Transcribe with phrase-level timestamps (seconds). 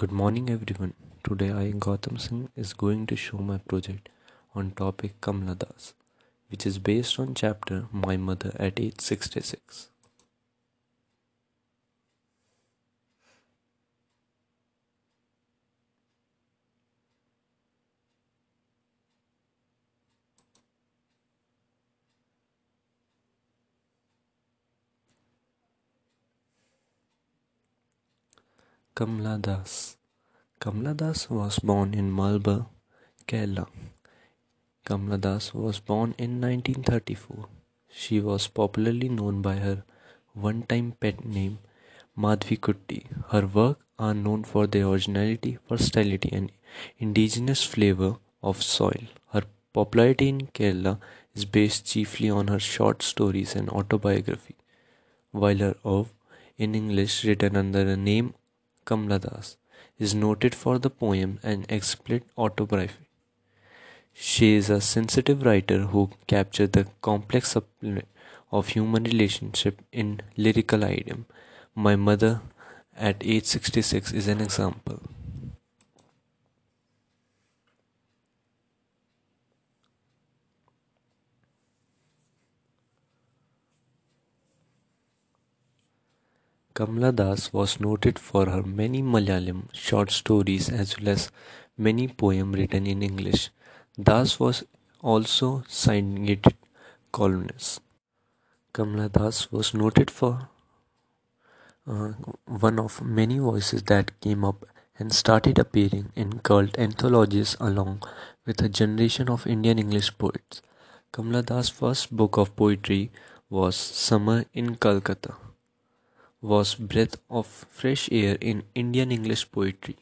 [0.00, 0.94] Good morning everyone.
[1.22, 4.08] Today I Gautam Singh is going to show my project
[4.54, 5.92] on topic Kamla Das
[6.48, 9.90] which is based on chapter My Mother at age 66.
[28.92, 29.96] Kamla Das
[30.60, 32.68] Kamla Das was born in Malabar,
[33.26, 33.66] Kerala.
[34.84, 37.46] Kamla Das was born in 1934.
[37.88, 39.84] She was popularly known by her
[40.34, 41.60] one-time pet name
[42.18, 43.06] Madhvi Kutti.
[43.28, 46.50] Her work are known for their originality, versatility and
[46.98, 49.06] indigenous flavor of soil.
[49.32, 50.98] Her popularity in Kerala
[51.34, 54.56] is based chiefly on her short stories and autobiography,
[55.30, 56.12] while her of
[56.58, 58.34] in English written under the name
[58.90, 59.56] Kamla Das
[59.98, 63.06] is noted for the poem and explicit autobiography.
[64.12, 71.26] She is a sensitive writer who captured the complex of human relationship in lyrical idiom.
[71.74, 72.40] My mother
[72.96, 75.00] at age 66 is an example.
[86.80, 91.30] Kamla Das was noted for her many Malayalam short stories as well as
[91.76, 93.50] many poems written in English.
[94.02, 94.64] Das was
[95.02, 96.56] also syndicated
[97.12, 97.82] columnist.
[98.72, 100.48] Kamla Das was noted for
[101.86, 102.12] uh,
[102.46, 104.64] one of many voices that came up
[104.98, 108.02] and started appearing in cult anthologies along
[108.46, 110.62] with a generation of Indian English poets.
[111.12, 113.10] Kamla Das' first book of poetry
[113.50, 115.34] was Summer in Calcutta
[116.42, 119.96] was breath of fresh air in Indian English poetry.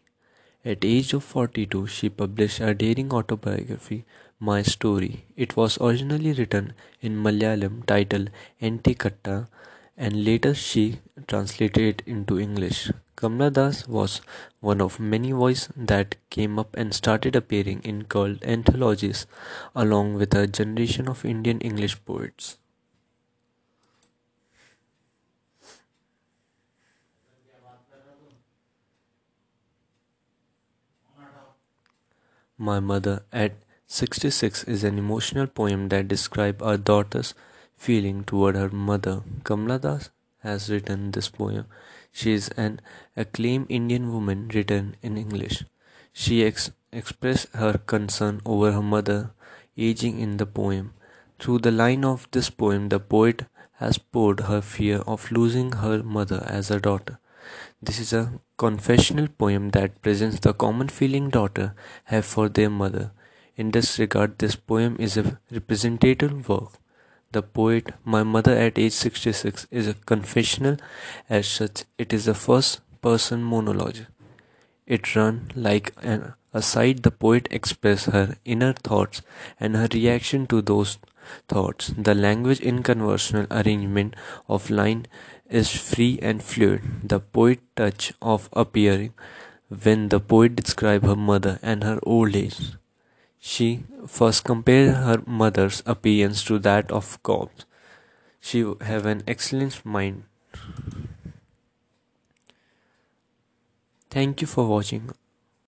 [0.65, 4.05] At age of 42, she published a daring autobiography,
[4.39, 5.25] My Story.
[5.37, 8.31] It was originally written in Malayalam titled
[8.63, 9.49] Ente Katha
[9.97, 12.93] and later she translated it into English.
[13.17, 14.21] Kamla Das was
[14.61, 19.27] one of many voices that came up and started appearing in cult anthologies
[19.75, 22.59] along with a generation of Indian English poets.
[32.61, 33.53] My Mother at
[33.87, 37.33] 66 is an emotional poem that describes a daughter's
[37.77, 39.23] feeling toward her mother.
[39.45, 40.11] Kamla Das
[40.41, 41.67] has written this poem.
[42.11, 42.81] She is an
[43.17, 45.63] acclaimed Indian woman written in English.
[46.13, 49.31] She ex- expressed her concern over her mother
[49.77, 50.95] aging in the poem.
[51.39, 53.45] Through the line of this poem, the poet
[53.75, 57.21] has poured her fear of losing her mother as a daughter.
[57.83, 63.13] This is a confessional poem that presents the common feeling daughter have for their mother.
[63.57, 66.73] In this regard, this poem is a representative work.
[67.33, 70.77] The poet, My Mother at age 66, is a confessional.
[71.29, 74.07] As such, it is a first person monologue.
[74.87, 79.21] It runs like an aside the poet expresses her inner thoughts
[79.61, 80.99] and her reaction to those
[81.49, 81.93] thoughts.
[81.97, 84.15] The language in conversational arrangement
[84.49, 85.07] of line
[85.49, 86.83] is free and fluid.
[87.03, 89.15] The poet touch of appearing
[89.69, 92.73] when the poet describes her mother and her old age.
[93.39, 97.65] She first compared her mother's appearance to that of corpse.
[98.41, 100.25] She have an excellent mind.
[104.11, 105.11] Thank you for watching.